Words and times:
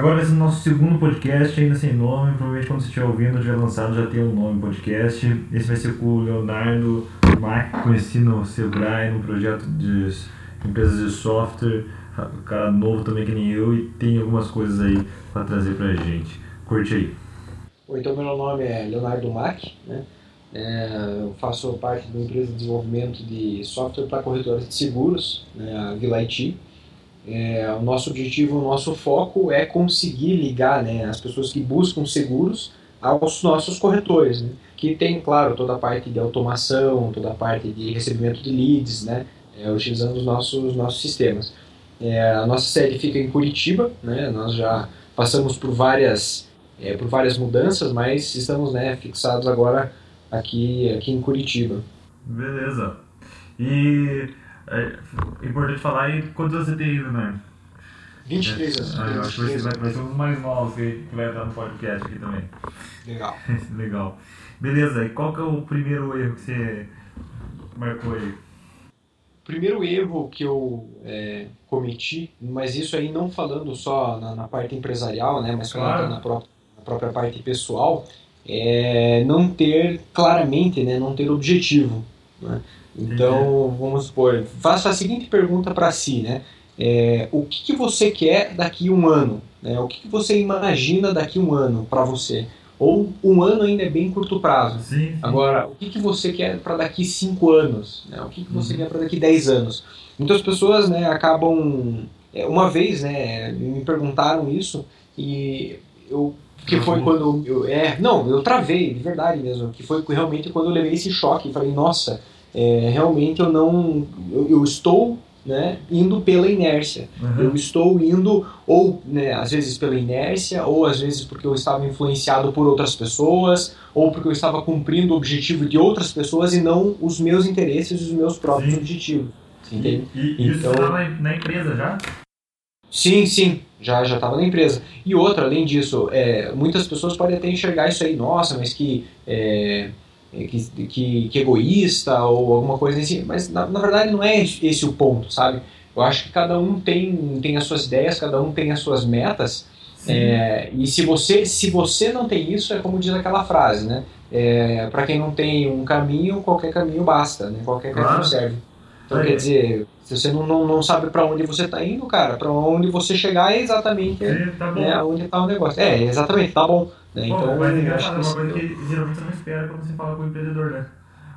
Agora 0.00 0.22
esse 0.22 0.30
é 0.30 0.34
o 0.34 0.38
nosso 0.38 0.62
segundo 0.62 0.98
podcast, 0.98 1.60
ainda 1.60 1.74
sem 1.74 1.92
nome. 1.92 2.32
Provavelmente 2.32 2.66
quando 2.66 2.80
você 2.80 2.86
estiver 2.86 3.04
ouvindo, 3.04 3.38
tiver 3.38 3.54
lançado, 3.54 3.94
já 3.94 4.06
tem 4.06 4.22
um 4.22 4.34
nome 4.34 4.58
podcast. 4.58 5.26
Esse 5.52 5.68
vai 5.68 5.76
ser 5.76 5.98
com 5.98 6.06
o 6.06 6.20
Leonardo 6.22 7.06
Mac, 7.38 7.82
conheci 7.82 8.18
no 8.18 8.42
Sebrae, 8.46 9.10
num 9.10 9.20
projeto 9.20 9.62
de 9.66 10.10
empresas 10.66 11.06
de 11.06 11.10
software. 11.14 11.84
Cara 12.46 12.72
novo 12.72 13.04
também 13.04 13.26
que 13.26 13.32
nem 13.32 13.50
eu 13.50 13.74
e 13.74 13.88
tem 13.98 14.18
algumas 14.18 14.50
coisas 14.50 14.80
aí 14.80 15.06
para 15.34 15.44
trazer 15.44 15.74
pra 15.74 15.92
gente. 15.92 16.40
Curte 16.64 16.94
aí. 16.94 17.14
Oi, 17.86 18.00
então 18.00 18.16
meu 18.16 18.24
nome 18.24 18.64
é 18.64 18.84
Leonardo 18.84 19.30
Mac, 19.30 19.62
né? 19.86 20.02
É, 20.54 21.18
eu 21.20 21.34
faço 21.38 21.74
parte 21.74 22.08
de 22.08 22.16
uma 22.16 22.24
empresa 22.24 22.46
de 22.46 22.54
desenvolvimento 22.54 23.22
de 23.22 23.62
software 23.66 24.06
para 24.06 24.22
corretores 24.22 24.66
de 24.66 24.74
seguros, 24.74 25.46
né, 25.54 25.76
a 25.76 25.94
Vila 25.94 26.22
IT. 26.22 26.56
É, 27.26 27.70
o 27.78 27.82
nosso 27.82 28.10
objetivo, 28.10 28.58
o 28.58 28.62
nosso 28.62 28.94
foco 28.94 29.52
é 29.52 29.66
conseguir 29.66 30.36
ligar 30.36 30.82
né, 30.82 31.04
as 31.04 31.20
pessoas 31.20 31.52
que 31.52 31.60
buscam 31.60 32.06
seguros 32.06 32.72
aos 33.00 33.42
nossos 33.42 33.78
corretores, 33.78 34.42
né, 34.42 34.50
que 34.76 34.94
tem, 34.94 35.20
claro, 35.20 35.54
toda 35.54 35.74
a 35.74 35.78
parte 35.78 36.08
de 36.08 36.18
automação, 36.18 37.12
toda 37.12 37.30
a 37.30 37.34
parte 37.34 37.68
de 37.68 37.92
recebimento 37.92 38.42
de 38.42 38.50
leads, 38.50 39.04
né, 39.04 39.26
é, 39.58 39.70
utilizando 39.70 40.16
os 40.16 40.24
nossos, 40.24 40.74
nossos 40.74 41.00
sistemas. 41.02 41.52
É, 42.00 42.32
a 42.32 42.46
nossa 42.46 42.66
sede 42.66 42.98
fica 42.98 43.18
em 43.18 43.30
Curitiba, 43.30 43.90
né, 44.02 44.30
nós 44.30 44.54
já 44.54 44.88
passamos 45.14 45.58
por 45.58 45.70
várias, 45.70 46.48
é, 46.80 46.96
por 46.96 47.06
várias 47.06 47.36
mudanças, 47.36 47.92
mas 47.92 48.34
estamos 48.34 48.72
né, 48.72 48.96
fixados 48.96 49.46
agora 49.46 49.92
aqui, 50.30 50.90
aqui 50.94 51.12
em 51.12 51.20
Curitiba. 51.20 51.82
Beleza. 52.24 52.96
E 53.58 54.30
é 54.70 55.46
importante 55.46 55.80
falar, 55.80 56.10
e 56.10 56.22
quantos 56.28 56.66
você 56.66 56.76
tem 56.76 56.90
ainda, 56.90 57.10
né? 57.10 57.40
23 58.26 58.76
anos. 58.76 59.00
Ah, 59.00 59.06
eu 59.06 59.20
acho 59.22 59.46
que 59.46 59.58
vai, 59.58 59.72
vai 59.72 59.90
ser 59.90 59.98
um 59.98 60.06
dos 60.06 60.16
mais 60.16 60.40
novos 60.40 60.74
que, 60.74 61.04
que 61.10 61.16
vai 61.16 61.28
entrar 61.28 61.46
no 61.46 61.52
podcast 61.52 62.06
aqui 62.06 62.18
também. 62.18 62.44
Legal. 63.06 63.36
Legal. 63.76 64.18
Beleza, 64.60 65.04
e 65.04 65.08
qual 65.08 65.32
que 65.32 65.40
é 65.40 65.42
o 65.42 65.62
primeiro 65.62 66.16
erro 66.18 66.34
que 66.34 66.40
você 66.42 66.88
marcou 67.76 68.14
aí? 68.14 68.34
Primeiro 69.44 69.82
erro 69.82 70.28
que 70.28 70.44
eu 70.44 70.88
é, 71.04 71.46
cometi, 71.66 72.30
mas 72.40 72.76
isso 72.76 72.94
aí 72.94 73.10
não 73.10 73.30
falando 73.30 73.74
só 73.74 74.20
na, 74.20 74.34
na 74.34 74.46
parte 74.46 74.76
empresarial, 74.76 75.42
né, 75.42 75.56
mas 75.56 75.72
falando 75.72 75.96
claro. 75.96 76.08
na, 76.10 76.20
própria, 76.20 76.48
na 76.76 76.82
própria 76.84 77.10
parte 77.10 77.42
pessoal, 77.42 78.06
é 78.46 79.24
não 79.24 79.48
ter 79.48 80.02
claramente, 80.12 80.84
né, 80.84 81.00
não 81.00 81.16
ter 81.16 81.28
objetivo. 81.30 82.04
Né? 82.40 82.60
Então, 82.98 83.76
vamos 83.78 84.06
supor, 84.06 84.44
faça 84.60 84.88
a 84.88 84.92
seguinte 84.92 85.26
pergunta 85.26 85.72
para 85.72 85.92
si, 85.92 86.22
né? 86.22 86.42
É, 86.78 87.28
o 87.30 87.42
que, 87.42 87.62
que, 87.64 87.76
você 87.76 88.10
quer 88.10 88.54
daqui 88.54 88.88
um 88.88 89.06
ano? 89.06 89.42
Né? 89.62 89.78
O 89.78 89.86
que, 89.86 90.00
que 90.00 90.08
você 90.08 90.40
imagina 90.40 91.12
daqui 91.12 91.38
um 91.38 91.52
ano 91.52 91.86
para 91.88 92.04
você? 92.04 92.46
Ou 92.78 93.12
um 93.22 93.42
ano 93.42 93.64
ainda 93.64 93.82
é 93.82 93.90
bem 93.90 94.10
curto 94.10 94.40
prazo. 94.40 94.78
Sim, 94.84 94.96
sim. 94.96 95.18
Agora, 95.20 95.66
o 95.66 95.74
que, 95.74 95.90
que 95.90 95.98
você 95.98 96.32
quer 96.32 96.58
para 96.58 96.78
daqui 96.78 97.04
cinco 97.04 97.50
anos? 97.50 98.04
Né? 98.08 98.18
O 98.22 98.30
que, 98.30 98.44
que 98.44 98.52
você 98.52 98.72
uhum. 98.72 98.78
quer 98.78 98.88
para 98.88 99.00
daqui 99.00 99.20
dez 99.20 99.48
anos? 99.48 99.84
Muitas 100.18 100.40
pessoas 100.40 100.88
né, 100.88 101.06
acabam... 101.06 102.06
É, 102.32 102.46
uma 102.46 102.70
vez 102.70 103.02
né, 103.02 103.52
me 103.52 103.84
perguntaram 103.84 104.48
isso 104.50 104.86
e 105.18 105.78
eu 106.08 106.34
que 106.66 106.80
foi 106.80 107.00
quando 107.00 107.42
eu, 107.46 107.66
é 107.66 107.98
não 107.98 108.28
eu 108.28 108.42
travei 108.42 108.94
de 108.94 109.00
verdade 109.00 109.42
mesmo. 109.42 109.70
Que 109.70 109.82
foi 109.82 110.02
realmente 110.08 110.50
quando 110.50 110.66
eu 110.66 110.72
levei 110.72 110.92
esse 110.92 111.10
choque. 111.10 111.48
E 111.48 111.52
falei 111.52 111.72
nossa 111.72 112.20
é, 112.54 112.90
realmente 112.92 113.40
eu 113.40 113.50
não 113.50 114.06
eu, 114.32 114.48
eu, 114.48 114.64
estou 114.64 115.18
né, 115.44 115.78
indo 115.90 116.20
pela 116.20 116.48
inércia. 116.48 117.08
Uhum. 117.20 117.44
eu 117.44 117.54
estou 117.54 118.00
indo 118.00 118.46
ou 118.66 119.02
né, 119.06 119.32
às 119.32 119.50
vezes 119.50 119.78
pela 119.78 119.94
inércia 119.94 120.64
ou 120.64 120.84
às 120.84 121.00
vezes 121.00 121.24
porque 121.24 121.46
eu 121.46 121.54
estava 121.54 121.86
influenciado 121.86 122.52
por 122.52 122.66
outras 122.66 122.94
pessoas 122.94 123.74
ou 123.94 124.10
porque 124.12 124.28
eu 124.28 124.32
estava 124.32 124.62
cumprindo 124.62 125.14
o 125.14 125.16
objetivo 125.16 125.66
de 125.66 125.78
outras 125.78 126.12
pessoas 126.12 126.54
e 126.54 126.60
não 126.60 126.94
os 127.00 127.20
meus 127.20 127.46
interesses 127.46 128.00
e 128.00 128.04
os 128.04 128.12
meus 128.12 128.38
próprios 128.38 128.74
Sim. 128.74 128.80
objetivos. 128.80 129.30
Entende? 129.72 130.08
E, 130.14 130.20
e 130.20 130.32
então, 130.32 130.46
isso 130.46 130.70
estava 130.70 131.08
na 131.08 131.36
empresa 131.36 131.76
já 131.76 131.98
Sim, 132.90 133.24
sim, 133.26 133.60
já 133.80 134.02
já 134.04 134.16
estava 134.16 134.36
na 134.36 134.44
empresa. 134.44 134.82
E 135.06 135.14
outra, 135.14 135.44
além 135.44 135.64
disso, 135.64 136.08
é, 136.12 136.52
muitas 136.52 136.86
pessoas 136.86 137.16
podem 137.16 137.36
até 137.36 137.48
enxergar 137.48 137.88
isso 137.88 138.04
aí, 138.04 138.16
nossa, 138.16 138.58
mas 138.58 138.72
que, 138.72 139.06
é, 139.26 139.90
é, 140.34 140.44
que, 140.44 140.86
que, 140.86 141.28
que, 141.28 141.38
egoísta 141.38 142.22
ou 142.24 142.54
alguma 142.54 142.78
coisa 142.78 142.98
assim, 143.00 143.24
mas 143.24 143.48
na, 143.48 143.66
na, 143.66 143.80
verdade 143.80 144.10
não 144.10 144.22
é 144.22 144.42
esse 144.42 144.84
o 144.84 144.92
ponto, 144.92 145.32
sabe? 145.32 145.60
Eu 145.94 146.02
acho 146.02 146.24
que 146.24 146.30
cada 146.30 146.58
um 146.58 146.80
tem, 146.80 147.38
tem 147.40 147.56
as 147.56 147.64
suas 147.64 147.86
ideias, 147.86 148.18
cada 148.18 148.40
um 148.40 148.52
tem 148.52 148.72
as 148.72 148.80
suas 148.80 149.04
metas, 149.04 149.66
é, 150.06 150.70
e 150.72 150.86
se 150.86 151.04
você, 151.04 151.44
se 151.44 151.70
você 151.70 152.12
não 152.12 152.26
tem 152.26 152.52
isso, 152.52 152.72
é 152.72 152.78
como 152.78 152.98
diz 152.98 153.12
aquela 153.12 153.44
frase, 153.44 153.86
né? 153.86 154.04
É, 154.32 154.86
para 154.90 155.04
quem 155.04 155.18
não 155.18 155.32
tem 155.32 155.70
um 155.70 155.84
caminho, 155.84 156.40
qualquer 156.42 156.72
caminho 156.72 157.02
basta, 157.02 157.50
né? 157.50 157.58
qualquer 157.64 157.92
caminho 157.92 158.08
claro. 158.08 158.24
serve. 158.24 158.56
Então, 159.04 159.20
quer 159.22 159.34
dizer, 159.34 159.86
se 160.10 160.16
você 160.16 160.32
não, 160.32 160.44
não, 160.44 160.66
não 160.66 160.82
sabe 160.82 161.08
para 161.08 161.24
onde 161.24 161.46
você 161.46 161.66
está 161.66 161.84
indo, 161.84 162.04
cara, 162.06 162.36
para 162.36 162.50
onde 162.50 162.90
você 162.90 163.16
chegar 163.16 163.52
é 163.52 163.60
exatamente 163.60 164.24
é, 164.24 164.46
tá 164.58 164.72
né, 164.72 165.00
onde 165.00 165.22
está 165.26 165.40
o 165.40 165.46
negócio. 165.46 165.80
É, 165.80 166.02
exatamente, 166.02 166.52
tá 166.52 166.66
bom. 166.66 166.90
Né? 167.14 167.28
Pô, 167.28 167.36
então, 167.36 167.56
mas 167.56 167.72
é 167.72 167.78
engraçado, 167.78 168.14
é 168.14 168.18
uma 168.18 168.34
coisa 168.34 168.52
que 168.52 168.88
geralmente 168.88 169.14
você 169.14 169.24
não 169.24 169.30
espera 169.30 169.68
quando 169.68 169.84
você 169.84 169.92
fala 169.92 170.16
com 170.16 170.22
o 170.22 170.26
empreendedor, 170.26 170.72
né? 170.72 170.86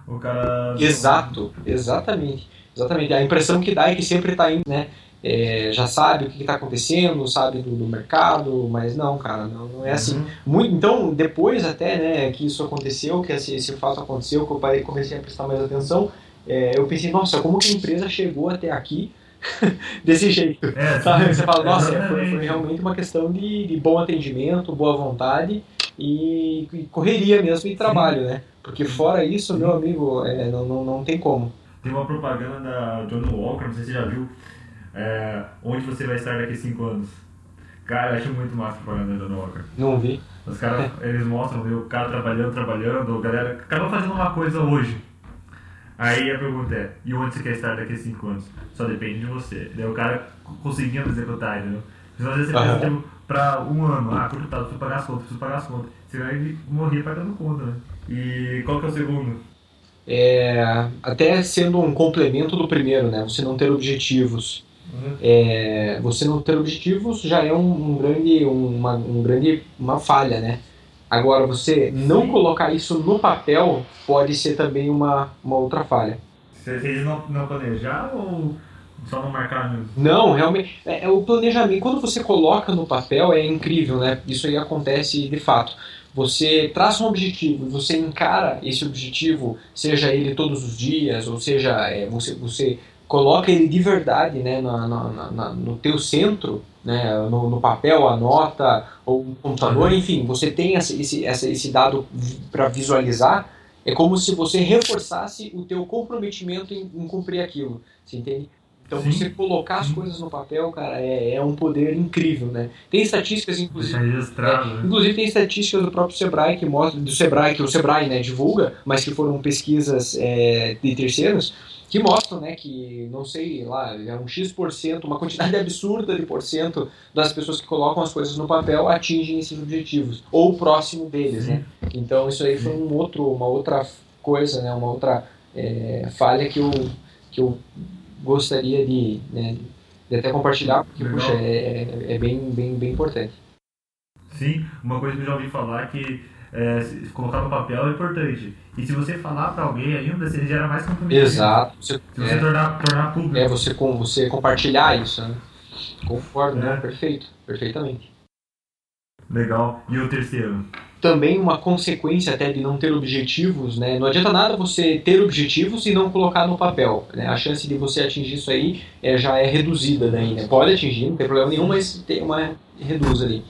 O 0.07 0.17
cara. 0.17 0.75
Exato, 0.79 1.53
exatamente. 1.63 2.49
Exatamente. 2.75 3.13
A 3.13 3.21
impressão 3.21 3.61
que 3.61 3.75
dá 3.75 3.91
é 3.91 3.95
que 3.95 4.03
sempre 4.03 4.31
está 4.31 4.51
indo, 4.51 4.63
né? 4.67 4.87
É, 5.23 5.69
já 5.71 5.85
sabe 5.85 6.25
o 6.25 6.29
que 6.31 6.41
está 6.41 6.55
acontecendo, 6.55 7.27
sabe 7.27 7.61
do, 7.61 7.75
do, 7.75 7.85
mercado, 7.85 8.67
mas 8.71 8.95
não, 8.97 9.19
cara, 9.19 9.45
não, 9.45 9.67
não 9.67 9.85
é 9.85 9.91
assim. 9.91 10.17
Uhum. 10.17 10.25
Muito, 10.47 10.75
então, 10.75 11.13
depois 11.13 11.63
até 11.63 11.97
né, 11.97 12.31
que 12.31 12.47
isso 12.47 12.63
aconteceu, 12.63 13.21
que 13.21 13.31
esse, 13.31 13.53
esse 13.53 13.73
fato 13.73 14.01
aconteceu, 14.01 14.47
que 14.47 14.51
eu 14.51 14.59
parei, 14.59 14.81
comecei 14.81 15.17
a 15.17 15.21
prestar 15.21 15.47
mais 15.47 15.61
atenção, 15.61 16.11
é, 16.47 16.77
eu 16.77 16.85
pensei, 16.85 17.11
nossa, 17.11 17.41
como 17.41 17.57
que 17.57 17.69
a 17.69 17.73
empresa 17.73 18.09
chegou 18.09 18.49
até 18.49 18.71
aqui 18.71 19.11
desse 20.03 20.31
jeito? 20.31 20.65
É, 20.77 20.99
Você 20.99 21.43
fala, 21.43 21.63
nossa, 21.63 21.95
é, 21.95 22.07
foi, 22.07 22.29
foi, 22.29 22.45
realmente 22.45 22.81
uma 22.81 22.95
questão 22.95 23.31
de, 23.31 23.67
de, 23.67 23.77
bom 23.77 23.97
atendimento, 23.97 24.75
boa 24.75 24.97
vontade 24.97 25.63
e, 25.97 26.67
e 26.73 26.83
correria 26.91 27.41
mesmo 27.41 27.69
e 27.69 27.75
trabalho, 27.75 28.21
sim. 28.21 28.27
né? 28.27 28.41
Porque 28.61 28.85
fora 28.85 29.23
isso, 29.25 29.53
meu 29.57 29.73
amigo, 29.73 30.25
é, 30.25 30.49
não, 30.49 30.65
não, 30.65 30.83
não 30.83 31.03
tem 31.03 31.17
como. 31.17 31.51
Tem 31.81 31.91
uma 31.91 32.05
propaganda 32.05 32.59
da 32.59 33.05
John 33.05 33.35
Walker, 33.35 33.65
não 33.65 33.73
sei 33.73 33.83
se 33.83 33.91
você 33.91 33.99
já 33.99 34.05
viu, 34.05 34.27
é, 34.93 35.43
onde 35.63 35.85
você 35.85 36.05
vai 36.07 36.15
estar 36.15 36.37
daqui 36.37 36.53
a 36.53 36.57
5 36.57 36.83
anos. 36.85 37.09
Cara, 37.85 38.13
eu 38.13 38.17
acho 38.19 38.33
muito 38.33 38.55
massa 38.55 38.79
a 38.79 38.81
propaganda 38.81 39.17
da 39.17 39.27
John 39.27 39.39
Walker. 39.39 39.61
Não 39.77 39.99
vi. 39.99 40.21
Os 40.45 40.57
caras, 40.57 40.91
eles 41.01 41.25
mostram 41.25 41.61
o 41.61 41.85
cara 41.85 42.09
trabalhando, 42.09 42.53
trabalhando, 42.53 43.19
galera, 43.19 43.55
cada 43.67 43.85
um 43.85 43.89
fazendo 43.89 44.13
uma 44.13 44.31
coisa 44.31 44.61
hoje. 44.61 44.97
Aí 46.03 46.29
a 46.31 46.37
pergunta 46.37 46.75
é, 46.75 46.91
e 47.05 47.13
onde 47.13 47.33
você 47.33 47.43
quer 47.43 47.53
estar 47.53 47.75
daqui 47.75 47.93
a 47.93 47.97
5 47.97 48.27
anos? 48.27 48.43
Só 48.73 48.83
depende 48.83 49.19
de 49.19 49.25
você. 49.25 49.71
Daí 49.73 49.85
o 49.85 49.93
cara 49.93 50.27
conseguindo 50.61 51.07
executar, 51.07 51.59
entendeu? 51.59 51.81
Porque 52.17 52.29
às 52.29 52.37
vezes 52.37 52.51
você 52.51 52.59
pensa, 52.59 52.79
tipo, 52.79 53.03
pra 53.25 53.61
um 53.61 53.85
ano, 53.85 54.11
ah, 54.11 54.29
prazo, 54.49 54.65
preciso 54.65 54.79
pagar 54.79 54.97
as 54.97 55.05
contas, 55.05 55.21
preciso 55.21 55.39
pagar 55.39 55.57
as 55.57 55.67
contas. 55.67 55.89
Você 56.09 56.17
vai 56.17 56.57
morrer 56.69 57.03
pagando 57.03 57.33
conta, 57.35 57.63
né? 57.63 57.73
E 58.09 58.61
qual 58.65 58.79
que 58.79 58.85
é 58.85 58.89
o 58.89 58.91
segundo? 58.91 59.39
É, 60.05 60.89
até 61.01 61.41
sendo 61.41 61.79
um 61.79 61.93
complemento 61.93 62.57
do 62.57 62.67
primeiro, 62.67 63.09
né? 63.09 63.23
Você 63.23 63.41
não 63.41 63.55
ter 63.55 63.71
objetivos. 63.71 64.65
Uhum. 64.93 65.15
É, 65.21 65.99
você 66.01 66.25
não 66.25 66.41
ter 66.41 66.57
objetivos 66.57 67.21
já 67.21 67.43
é 67.43 67.53
um, 67.53 67.91
um 67.91 67.97
grande, 67.97 68.43
uma, 68.43 68.95
um 68.95 69.23
grande, 69.23 69.63
uma 69.79 69.99
falha, 69.99 70.41
né? 70.41 70.59
Agora, 71.13 71.45
você 71.45 71.91
não 71.93 72.27
colocar 72.27 72.73
isso 72.73 72.97
no 72.97 73.19
papel 73.19 73.85
pode 74.07 74.33
ser 74.33 74.55
também 74.55 74.89
uma, 74.89 75.29
uma 75.43 75.57
outra 75.57 75.83
falha. 75.83 76.17
Vocês 76.55 77.05
não, 77.05 77.21
não 77.29 77.45
planejaram 77.45 78.17
ou 78.17 78.55
só 79.07 79.21
não 79.21 79.29
marcaram 79.29 79.73
mesmo? 79.73 79.89
Não, 79.95 80.33
realmente. 80.33 80.81
É, 80.83 81.05
é, 81.05 81.09
o 81.09 81.21
planejamento, 81.21 81.81
quando 81.81 82.01
você 82.01 82.23
coloca 82.23 82.73
no 82.73 82.87
papel, 82.87 83.31
é 83.31 83.45
incrível, 83.45 83.97
né? 83.97 84.19
Isso 84.27 84.47
aí 84.47 84.57
acontece 84.57 85.29
de 85.29 85.39
fato. 85.39 85.75
Você 86.15 86.71
traça 86.73 87.03
um 87.03 87.07
objetivo, 87.07 87.69
você 87.69 87.95
encara 87.95 88.57
esse 88.63 88.83
objetivo, 88.83 89.57
seja 89.73 90.11
ele 90.11 90.33
todos 90.33 90.63
os 90.63 90.75
dias, 90.75 91.27
ou 91.27 91.39
seja, 91.39 91.73
é, 91.89 92.07
você, 92.07 92.33
você 92.33 92.79
coloca 93.07 93.51
ele 93.51 93.67
de 93.67 93.79
verdade 93.79 94.39
né, 94.39 94.61
na, 94.61 94.87
na, 94.87 95.31
na, 95.31 95.49
no 95.49 95.75
teu 95.77 95.99
centro, 95.99 96.63
né, 96.83 97.17
no, 97.29 97.49
no, 97.49 97.61
papel, 97.61 98.07
a 98.07 98.17
nota 98.17 98.87
ou 99.05 99.23
no 99.23 99.35
computador, 99.35 99.91
uhum. 99.91 99.97
enfim, 99.97 100.25
você 100.25 100.51
tem 100.51 100.75
esse, 100.75 100.99
esse, 100.99 101.25
esse 101.25 101.71
dado 101.71 102.05
para 102.51 102.67
visualizar, 102.67 103.49
é 103.85 103.93
como 103.93 104.17
se 104.17 104.33
você 104.33 104.59
reforçasse 104.59 105.51
o 105.53 105.63
teu 105.63 105.85
comprometimento 105.85 106.73
em, 106.73 106.89
em 106.95 107.07
cumprir 107.07 107.41
aquilo, 107.41 107.81
você 108.05 108.17
entende? 108.17 108.49
Então 108.85 109.01
Sim. 109.01 109.11
você 109.11 109.29
colocar 109.29 109.77
as 109.79 109.87
Sim. 109.87 109.93
coisas 109.93 110.19
no 110.19 110.29
papel, 110.29 110.71
cara, 110.71 110.99
é, 110.99 111.35
é 111.35 111.41
um 111.41 111.55
poder 111.55 111.95
incrível, 111.95 112.47
né? 112.47 112.69
Tem 112.89 113.01
estatísticas, 113.01 113.59
inclusive. 113.59 113.97
Deixar 113.97 114.15
registrado, 114.15 114.69
É, 114.69 114.73
né? 114.75 114.81
inclusive 114.85 115.13
tem 115.13 115.25
estatísticas 115.25 115.83
do 115.83 115.91
próprio 115.91 116.17
Sebrae 116.17 116.57
que 116.57 116.65
mostra, 116.65 116.99
do 116.99 117.11
Sebrae, 117.11 117.55
que 117.55 117.63
o 117.63 117.67
Sebrae 117.67 118.07
né, 118.07 118.19
divulga, 118.19 118.73
mas 118.85 119.03
que 119.03 119.11
foram 119.11 119.41
pesquisas 119.41 120.15
é, 120.19 120.77
de 120.81 120.95
terceiros, 120.95 121.53
que 121.89 121.99
mostram 121.99 122.41
né, 122.41 122.55
que, 122.55 123.07
não 123.11 123.23
sei 123.23 123.63
lá, 123.63 123.95
é 123.95 124.15
um 124.15 124.27
X%, 124.27 125.03
uma 125.05 125.17
quantidade 125.17 125.55
absurda 125.57 126.15
de 126.15 126.25
porcento 126.25 126.89
das 127.13 127.31
pessoas 127.31 127.61
que 127.61 127.67
colocam 127.67 128.03
as 128.03 128.11
coisas 128.11 128.35
no 128.35 128.47
papel 128.47 128.89
atingem 128.89 129.39
esses 129.39 129.57
objetivos, 129.59 130.23
ou 130.31 130.55
próximo 130.57 131.09
deles, 131.09 131.47
né? 131.47 131.63
Então 131.93 132.27
isso 132.27 132.43
aí 132.43 132.57
foi 132.57 132.73
um 132.73 132.91
outro, 132.93 133.27
uma 133.31 133.45
outra 133.45 133.87
coisa, 134.23 134.61
né, 134.61 134.73
uma 134.73 134.91
outra 134.91 135.23
é, 135.55 136.09
falha 136.15 136.49
que 136.49 136.59
eu, 136.59 136.71
que 137.31 137.41
eu 137.41 137.57
gostaria 138.23 138.85
de, 138.85 139.19
né, 139.31 139.57
de 140.09 140.15
até 140.15 140.31
compartilhar, 140.31 140.83
porque, 140.85 141.03
Legal. 141.03 141.19
puxa, 141.19 141.33
é, 141.33 142.05
é 142.15 142.17
bem, 142.17 142.39
bem, 142.51 142.75
bem 142.75 142.93
importante. 142.93 143.33
Sim, 144.33 144.65
uma 144.83 144.99
coisa 144.99 145.15
que 145.15 145.21
eu 145.21 145.25
já 145.27 145.35
ouvi 145.35 145.49
falar 145.49 145.83
é 145.83 145.85
que 145.87 146.23
é, 146.51 146.79
colocar 147.13 147.41
no 147.41 147.49
papel 147.49 147.87
é 147.87 147.91
importante. 147.91 148.53
E 148.77 148.85
se 148.85 148.93
você 148.93 149.17
falar 149.17 149.53
pra 149.53 149.65
alguém 149.65 149.95
ainda, 149.95 150.27
você 150.29 150.45
gera 150.45 150.67
mais 150.67 150.85
comprometimento. 150.85 151.27
Exato. 151.27 151.75
Você, 151.79 151.93
Se 152.13 152.21
você 152.21 152.33
é, 152.33 152.37
tornar, 152.37 152.79
tornar 152.79 153.13
público. 153.13 153.37
é 153.37 153.47
você, 153.47 153.73
com, 153.73 153.97
você 153.97 154.27
compartilhar 154.29 154.95
isso, 155.01 155.21
né? 155.27 155.35
Concordo, 156.07 156.57
É. 156.59 156.61
né? 156.61 156.77
Perfeito, 156.77 157.27
perfeitamente. 157.45 158.11
Legal. 159.33 159.83
E 159.89 159.97
o 159.97 160.07
terceiro? 160.07 160.63
Também 161.01 161.37
uma 161.37 161.57
consequência 161.57 162.33
até 162.33 162.53
de 162.53 162.61
não 162.61 162.77
ter 162.77 162.93
objetivos, 162.93 163.77
né? 163.77 163.99
Não 163.99 164.07
adianta 164.07 164.31
nada 164.31 164.55
você 164.55 164.99
ter 165.03 165.21
objetivos 165.21 165.85
e 165.85 165.91
não 165.91 166.09
colocar 166.09 166.47
no 166.47 166.57
papel, 166.57 167.07
né? 167.13 167.27
A 167.27 167.35
chance 167.35 167.67
de 167.67 167.75
você 167.75 168.01
atingir 168.01 168.35
isso 168.35 168.51
aí 168.51 168.81
é, 169.01 169.17
já 169.17 169.37
é 169.37 169.45
reduzida 169.45 170.09
daí, 170.09 170.33
né? 170.33 170.47
Pode 170.47 170.71
atingir, 170.71 171.09
não 171.09 171.17
tem 171.17 171.25
problema 171.25 171.49
nenhum, 171.49 171.67
mas 171.67 172.01
tem 172.07 172.21
uma 172.21 172.51
reduz 172.79 173.21
ali. 173.21 173.43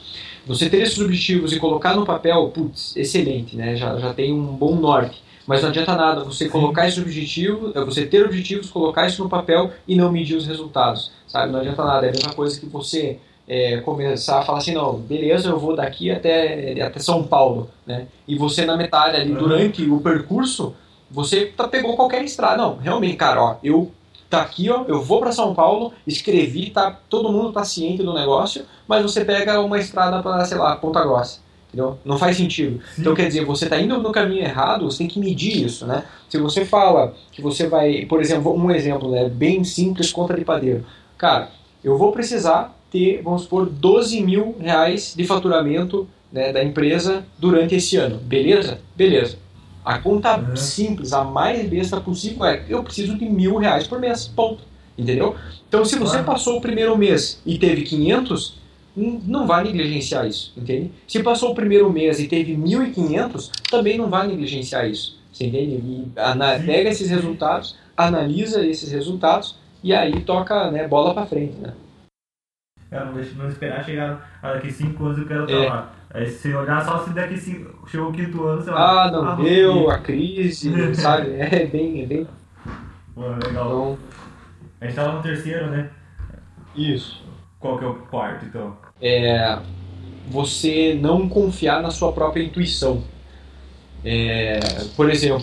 Você 0.47 0.69
ter 0.69 0.81
esses 0.81 0.99
objetivos 0.99 1.53
e 1.53 1.59
colocar 1.59 1.95
no 1.95 2.05
papel, 2.05 2.49
putz, 2.49 2.95
excelente, 2.97 3.55
né? 3.55 3.75
Já, 3.75 3.97
já 3.99 4.13
tem 4.13 4.33
um 4.33 4.47
bom 4.47 4.75
norte. 4.75 5.21
Mas 5.45 5.61
não 5.61 5.69
adianta 5.69 5.93
nada 5.95 6.23
você 6.23 6.47
colocar 6.47 6.87
esse 6.87 7.01
objetivo, 7.01 7.71
é, 7.75 7.83
você 7.83 8.05
ter 8.05 8.25
objetivos, 8.25 8.69
colocar 8.69 9.05
isso 9.07 9.21
no 9.21 9.29
papel 9.29 9.71
e 9.87 9.95
não 9.95 10.11
medir 10.11 10.35
os 10.37 10.47
resultados, 10.47 11.11
sabe? 11.27 11.51
Não 11.51 11.59
adianta 11.59 11.83
nada. 11.83 12.07
É 12.07 12.09
a 12.09 12.13
mesma 12.13 12.33
coisa 12.33 12.59
que 12.59 12.65
você 12.65 13.19
é, 13.47 13.77
começar 13.81 14.39
a 14.39 14.41
falar 14.43 14.59
assim, 14.59 14.73
não, 14.73 14.93
beleza, 14.93 15.49
eu 15.49 15.59
vou 15.59 15.75
daqui 15.75 16.09
até, 16.11 16.81
até 16.81 16.99
São 16.99 17.23
Paulo, 17.23 17.69
né? 17.85 18.07
E 18.27 18.37
você 18.37 18.65
na 18.65 18.77
metade 18.77 19.17
ali, 19.17 19.31
Uhum. 19.31 19.37
durante 19.37 19.89
o 19.89 19.99
percurso, 19.99 20.73
você 21.11 21.45
tá, 21.47 21.67
pegou 21.67 21.95
qualquer 21.95 22.23
estrada. 22.23 22.57
Não, 22.57 22.77
realmente, 22.77 23.15
cara, 23.15 23.41
ó, 23.43 23.55
eu 23.63 23.91
tá 24.29 24.41
aqui, 24.41 24.69
ó, 24.69 24.83
eu 24.87 25.01
vou 25.01 25.19
para 25.19 25.31
São 25.31 25.53
Paulo, 25.53 25.93
escrevi, 26.07 26.71
tá, 26.71 26.97
todo 27.09 27.31
mundo 27.31 27.51
tá 27.51 27.63
ciente 27.63 28.01
do 28.01 28.13
negócio, 28.13 28.65
mas 28.87 29.03
você 29.03 29.23
pega 29.23 29.59
uma 29.59 29.77
estrada 29.77 30.23
para, 30.23 30.43
sei 30.45 30.57
lá, 30.57 30.75
Ponta 30.75 31.03
Grossa. 31.03 31.39
Entendeu? 31.67 31.97
Não 32.05 32.17
faz 32.19 32.37
sentido. 32.37 32.79
Sim. 32.95 33.01
Então, 33.01 33.15
quer 33.15 33.27
dizer, 33.27 33.43
você 33.45 33.65
está 33.65 33.79
indo 33.79 33.97
no 33.99 34.11
caminho 34.11 34.43
errado, 34.43 34.85
você 34.89 34.99
tem 34.99 35.07
que 35.07 35.19
medir 35.19 35.65
isso, 35.65 35.87
né? 35.87 36.03
Se 36.29 36.37
você 36.37 36.65
fala 36.65 37.15
que 37.31 37.41
você 37.41 37.67
vai, 37.67 38.05
por 38.05 38.21
exemplo, 38.21 38.55
um 38.55 38.69
exemplo, 38.69 39.09
né, 39.09 39.27
bem 39.27 39.63
simples, 39.63 40.11
conta 40.11 40.35
de 40.35 40.45
padeiro. 40.45 40.85
Cara, 41.17 41.49
eu 41.83 41.97
vou 41.97 42.11
precisar 42.11 42.75
ter, 42.93 43.21
vamos 43.23 43.41
supor, 43.43 43.65
12 43.65 44.21
mil 44.21 44.55
reais 44.59 45.15
de 45.17 45.25
faturamento 45.25 46.07
né, 46.31 46.53
da 46.53 46.63
empresa 46.63 47.25
durante 47.39 47.73
esse 47.75 47.97
ano. 47.97 48.17
Beleza? 48.17 48.79
Beleza. 48.95 49.37
A 49.83 49.97
conta 49.97 50.37
Uhum. 50.37 50.55
simples, 50.55 51.11
a 51.11 51.23
mais 51.23 51.67
besta 51.67 51.99
possível 51.99 52.45
é 52.45 52.63
eu 52.69 52.83
preciso 52.83 53.17
de 53.17 53.25
mil 53.25 53.57
reais 53.57 53.87
por 53.87 53.99
mês. 53.99 54.27
Ponto. 54.27 54.61
Entendeu? 54.97 55.35
Então, 55.67 55.83
se 55.83 55.97
você 55.97 56.21
passou 56.21 56.57
o 56.59 56.61
primeiro 56.61 56.95
mês 56.95 57.41
e 57.45 57.57
teve 57.57 57.81
500, 57.81 58.53
n- 58.95 59.19
não 59.25 59.47
vai 59.47 59.63
negligenciar 59.63 60.27
isso, 60.27 60.53
entende? 60.55 60.91
Se 61.07 61.21
passou 61.23 61.49
o 61.51 61.55
primeiro 61.55 61.91
mês 61.91 62.19
e 62.19 62.27
teve 62.27 62.55
1.500, 62.55 63.49
também 63.71 63.97
não 63.97 64.07
vai 64.07 64.27
negligenciar 64.27 64.87
isso, 64.87 65.17
você 65.31 65.45
entende? 65.47 65.81
E 65.83 66.07
pega 66.63 66.89
esses 66.91 67.09
resultados, 67.09 67.75
analisa 67.97 68.63
esses 68.65 68.91
resultados 68.91 69.55
e 69.83 69.91
aí 69.93 70.21
toca 70.21 70.69
né, 70.69 70.87
bola 70.87 71.11
pra 71.13 71.25
frente, 71.25 71.55
né? 71.59 71.73
Cara, 72.93 73.05
não, 73.05 73.13
deixa, 73.13 73.33
não 73.35 73.47
esperar 73.49 73.83
chegar 73.83 74.37
ah, 74.41 74.53
daqui 74.53 74.71
5 74.71 75.03
anos 75.03 75.17
eu 75.17 75.25
quero 75.27 75.43
estar 75.45 75.55
É. 75.57 75.69
lá. 75.69 75.93
Aí 76.13 76.27
se 76.27 76.37
você 76.37 76.53
olhar 76.53 76.85
só 76.85 77.03
se 77.03 77.09
daqui 77.09 77.35
cinco, 77.37 77.89
chegou 77.89 78.09
o 78.09 78.13
quinto 78.13 78.43
ano, 78.43 78.61
você 78.61 78.69
olha. 78.69 78.79
Ah, 78.79 79.11
não 79.11 79.35
vou 79.35 79.45
deu, 79.45 79.89
a 79.89 79.97
crise, 79.97 80.93
sabe? 80.93 81.31
É 81.39 81.65
bem, 81.65 82.03
é 82.03 82.05
bem... 82.05 82.27
Pô, 83.15 83.21
legal. 83.29 83.41
Então, 83.47 83.97
A 84.79 84.85
gente 84.85 84.95
tava 84.95 85.13
no 85.13 85.23
terceiro, 85.23 85.71
né? 85.71 85.89
isso. 86.75 87.23
Qual 87.59 87.79
que 87.79 87.85
é 87.85 87.87
o 87.87 87.95
quarto, 87.95 88.45
então? 88.45 88.77
é 89.01 89.57
você 90.27 90.97
não 91.01 91.27
confiar 91.27 91.81
na 91.81 91.89
sua 91.89 92.11
própria 92.13 92.43
intuição. 92.43 93.03
É, 94.05 94.59
por 94.95 95.09
exemplo, 95.09 95.41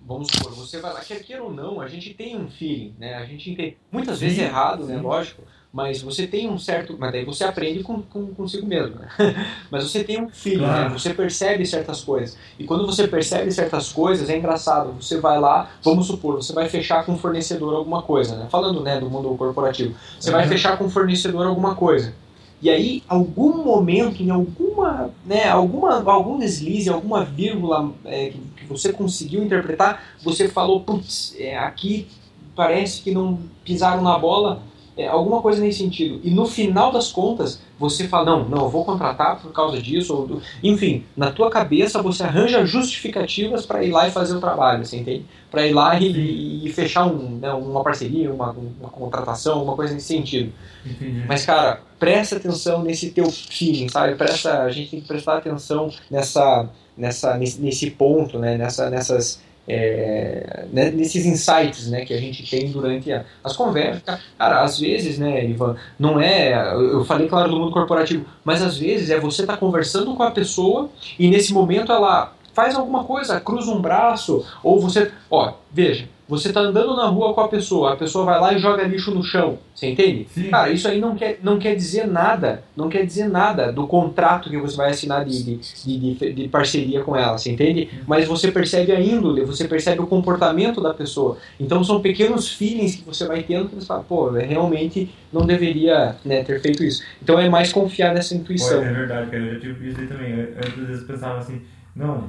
vamos 0.00 0.28
supor, 0.28 0.52
você 0.52 0.80
vai 0.80 0.92
lá, 0.92 1.00
quer 1.00 1.22
queira 1.22 1.42
ou 1.42 1.52
não, 1.52 1.80
a 1.80 1.88
gente 1.88 2.12
tem 2.14 2.36
um 2.36 2.48
feeling, 2.48 2.94
né? 2.98 3.14
A 3.14 3.24
gente 3.24 3.54
tem, 3.54 3.76
muitas 3.90 4.18
Sim, 4.18 4.26
vezes 4.26 4.38
errado, 4.40 4.84
né? 4.86 4.96
Lógico, 4.96 5.42
mas 5.74 6.00
você 6.00 6.24
tem 6.24 6.48
um 6.48 6.56
certo, 6.56 6.94
mas 6.96 7.10
daí 7.10 7.24
você 7.24 7.42
aprende 7.42 7.82
com, 7.82 8.00
com 8.00 8.28
consigo 8.28 8.64
mesmo, 8.64 8.94
né? 8.94 9.08
mas 9.72 9.82
você 9.82 10.04
tem 10.04 10.22
um 10.22 10.28
Claro. 10.28 10.90
né? 10.90 10.96
Você 10.96 11.12
percebe 11.12 11.66
certas 11.66 12.00
coisas. 12.04 12.38
E 12.56 12.62
quando 12.62 12.86
você 12.86 13.08
percebe 13.08 13.50
certas 13.50 13.92
coisas, 13.92 14.30
é 14.30 14.38
engraçado. 14.38 14.92
Você 15.02 15.18
vai 15.18 15.40
lá, 15.40 15.68
vamos 15.82 16.06
supor, 16.06 16.36
você 16.36 16.52
vai 16.52 16.68
fechar 16.68 17.04
com 17.04 17.12
um 17.14 17.18
fornecedor 17.18 17.74
alguma 17.74 18.02
coisa, 18.02 18.36
né? 18.36 18.46
Falando, 18.48 18.80
né, 18.82 19.00
do 19.00 19.10
mundo 19.10 19.34
corporativo. 19.36 19.96
Você 20.20 20.30
vai 20.30 20.44
Uhum. 20.44 20.48
fechar 20.48 20.78
com 20.78 20.84
um 20.84 20.90
fornecedor 20.90 21.44
alguma 21.44 21.74
coisa. 21.74 22.14
E 22.62 22.70
aí, 22.70 23.02
algum 23.08 23.64
momento, 23.64 24.22
em 24.22 24.30
alguma, 24.30 25.10
né, 25.26 25.48
alguma, 25.48 26.00
algum 26.08 26.38
deslize, 26.38 26.88
alguma 26.88 27.24
vírgula 27.24 27.90
é, 28.04 28.30
que, 28.30 28.38
que 28.58 28.64
você 28.66 28.92
conseguiu 28.92 29.42
interpretar, 29.42 30.02
você 30.22 30.48
falou, 30.48 30.80
putz, 30.80 31.34
é, 31.36 31.58
aqui 31.58 32.06
parece 32.54 33.02
que 33.02 33.10
não 33.10 33.40
pisaram 33.64 34.02
na 34.02 34.16
bola, 34.16 34.62
é, 34.96 35.08
alguma 35.08 35.42
coisa 35.42 35.60
nesse 35.60 35.78
sentido. 35.78 36.20
E 36.22 36.30
no 36.30 36.46
final 36.46 36.92
das 36.92 37.10
contas, 37.10 37.60
você 37.78 38.06
fala, 38.06 38.24
não, 38.24 38.48
não, 38.48 38.62
eu 38.64 38.68
vou 38.68 38.84
contratar 38.84 39.40
por 39.40 39.52
causa 39.52 39.80
disso, 39.80 40.14
ou 40.14 40.26
do... 40.26 40.42
enfim, 40.62 41.04
na 41.16 41.30
tua 41.30 41.50
cabeça 41.50 42.00
você 42.00 42.22
arranja 42.22 42.64
justificativas 42.64 43.66
para 43.66 43.82
ir 43.82 43.90
lá 43.90 44.06
e 44.06 44.12
fazer 44.12 44.36
o 44.36 44.40
trabalho, 44.40 44.84
você 44.84 44.96
entende? 44.96 45.24
Para 45.50 45.66
ir 45.66 45.72
lá 45.72 45.98
e, 45.98 46.66
e 46.66 46.72
fechar 46.72 47.06
um, 47.06 47.38
né, 47.38 47.52
uma 47.52 47.82
parceria, 47.82 48.32
uma, 48.32 48.50
uma 48.52 48.90
contratação, 48.90 49.62
uma 49.62 49.74
coisa 49.74 49.94
nesse 49.94 50.06
sentido. 50.06 50.52
Entendi. 50.86 51.24
Mas, 51.26 51.44
cara, 51.44 51.80
presta 51.98 52.36
atenção 52.36 52.82
nesse 52.82 53.10
teu 53.10 53.30
feeling, 53.30 53.88
sabe? 53.88 54.14
Presta, 54.14 54.62
a 54.62 54.70
gente 54.70 54.90
tem 54.90 55.00
que 55.00 55.08
prestar 55.08 55.38
atenção 55.38 55.90
nessa, 56.10 56.68
nessa, 56.96 57.36
nesse, 57.36 57.60
nesse 57.60 57.90
ponto, 57.90 58.38
né? 58.38 58.56
Nessa, 58.56 58.90
nessas, 58.90 59.42
é, 59.66 60.66
né? 60.72 60.90
nesses 60.90 61.24
insights, 61.26 61.88
né? 61.90 62.04
Que 62.04 62.14
a 62.14 62.18
gente 62.20 62.48
tem 62.48 62.70
durante 62.70 63.10
a- 63.12 63.24
as 63.42 63.56
conversas. 63.56 64.02
Cara, 64.38 64.62
às 64.62 64.78
vezes, 64.78 65.18
né, 65.18 65.44
Ivan, 65.44 65.76
não 65.98 66.20
é... 66.20 66.72
Eu 66.74 67.04
falei, 67.04 67.28
claro, 67.28 67.50
do 67.50 67.58
mundo 67.58 67.72
corporativo, 67.72 68.24
mas 68.44 68.62
às 68.62 68.76
vezes 68.76 69.10
é 69.10 69.18
você 69.18 69.42
estar 69.42 69.56
conversando 69.56 70.14
com 70.14 70.22
a 70.22 70.30
pessoa 70.30 70.90
e 71.18 71.28
nesse 71.28 71.52
momento 71.52 71.92
ela 71.92 72.32
faz 72.52 72.74
alguma 72.76 73.04
coisa, 73.04 73.40
cruza 73.40 73.70
um 73.72 73.80
braço, 73.80 74.44
ou 74.62 74.80
você... 74.80 75.10
Ó, 75.30 75.54
veja, 75.72 76.08
você 76.28 76.52
tá 76.52 76.60
andando 76.60 76.96
na 76.96 77.06
rua 77.06 77.34
com 77.34 77.40
a 77.42 77.48
pessoa, 77.48 77.92
a 77.92 77.96
pessoa 77.96 78.24
vai 78.24 78.40
lá 78.40 78.52
e 78.54 78.58
joga 78.58 78.82
lixo 78.84 79.10
no 79.14 79.22
chão, 79.22 79.58
você 79.74 79.90
entende? 79.90 80.26
Sim. 80.30 80.50
Cara, 80.50 80.70
isso 80.70 80.88
aí 80.88 80.98
não 81.00 81.14
quer, 81.14 81.38
não 81.42 81.58
quer 81.58 81.74
dizer 81.76 82.06
nada, 82.06 82.62
não 82.76 82.88
quer 82.88 83.04
dizer 83.04 83.28
nada 83.28 83.70
do 83.72 83.86
contrato 83.86 84.48
que 84.48 84.56
você 84.56 84.76
vai 84.76 84.90
assinar 84.90 85.24
de, 85.24 85.42
de, 85.42 85.98
de, 86.14 86.32
de- 86.32 86.48
parceria 86.48 87.02
com 87.02 87.14
ela, 87.14 87.36
você 87.36 87.50
entende? 87.50 87.90
Mas 88.06 88.26
você 88.26 88.50
percebe 88.50 88.92
a 88.92 89.00
índole, 89.00 89.44
você 89.44 89.68
percebe 89.68 90.00
o 90.00 90.06
comportamento 90.06 90.80
da 90.80 90.94
pessoa. 90.94 91.36
Então 91.60 91.84
são 91.84 92.00
pequenos 92.00 92.48
feelings 92.50 92.96
que 92.96 93.04
você 93.04 93.26
vai 93.26 93.42
tendo 93.42 93.68
que 93.68 93.74
você 93.74 93.86
fala, 93.86 94.02
pô, 94.02 94.30
realmente 94.30 95.10
não 95.32 95.44
deveria 95.46 96.16
né, 96.24 96.42
ter 96.42 96.60
feito 96.60 96.82
isso. 96.82 97.02
Então 97.22 97.38
é 97.38 97.48
mais 97.48 97.72
confiar 97.72 98.14
nessa 98.14 98.34
Pô, 98.34 98.40
intuição. 98.40 98.82
é 98.82 98.92
verdade, 98.92 99.30
cara. 99.30 99.42
Eu 99.42 99.54
já 99.54 99.60
tive 99.60 99.90
isso 99.90 100.00
aí 100.00 100.06
também. 100.06 100.30
Eu, 100.30 100.38
eu, 100.38 100.58
às 100.60 100.88
vezes 100.88 101.04
pensava 101.04 101.38
assim, 101.38 101.60
não, 101.94 102.24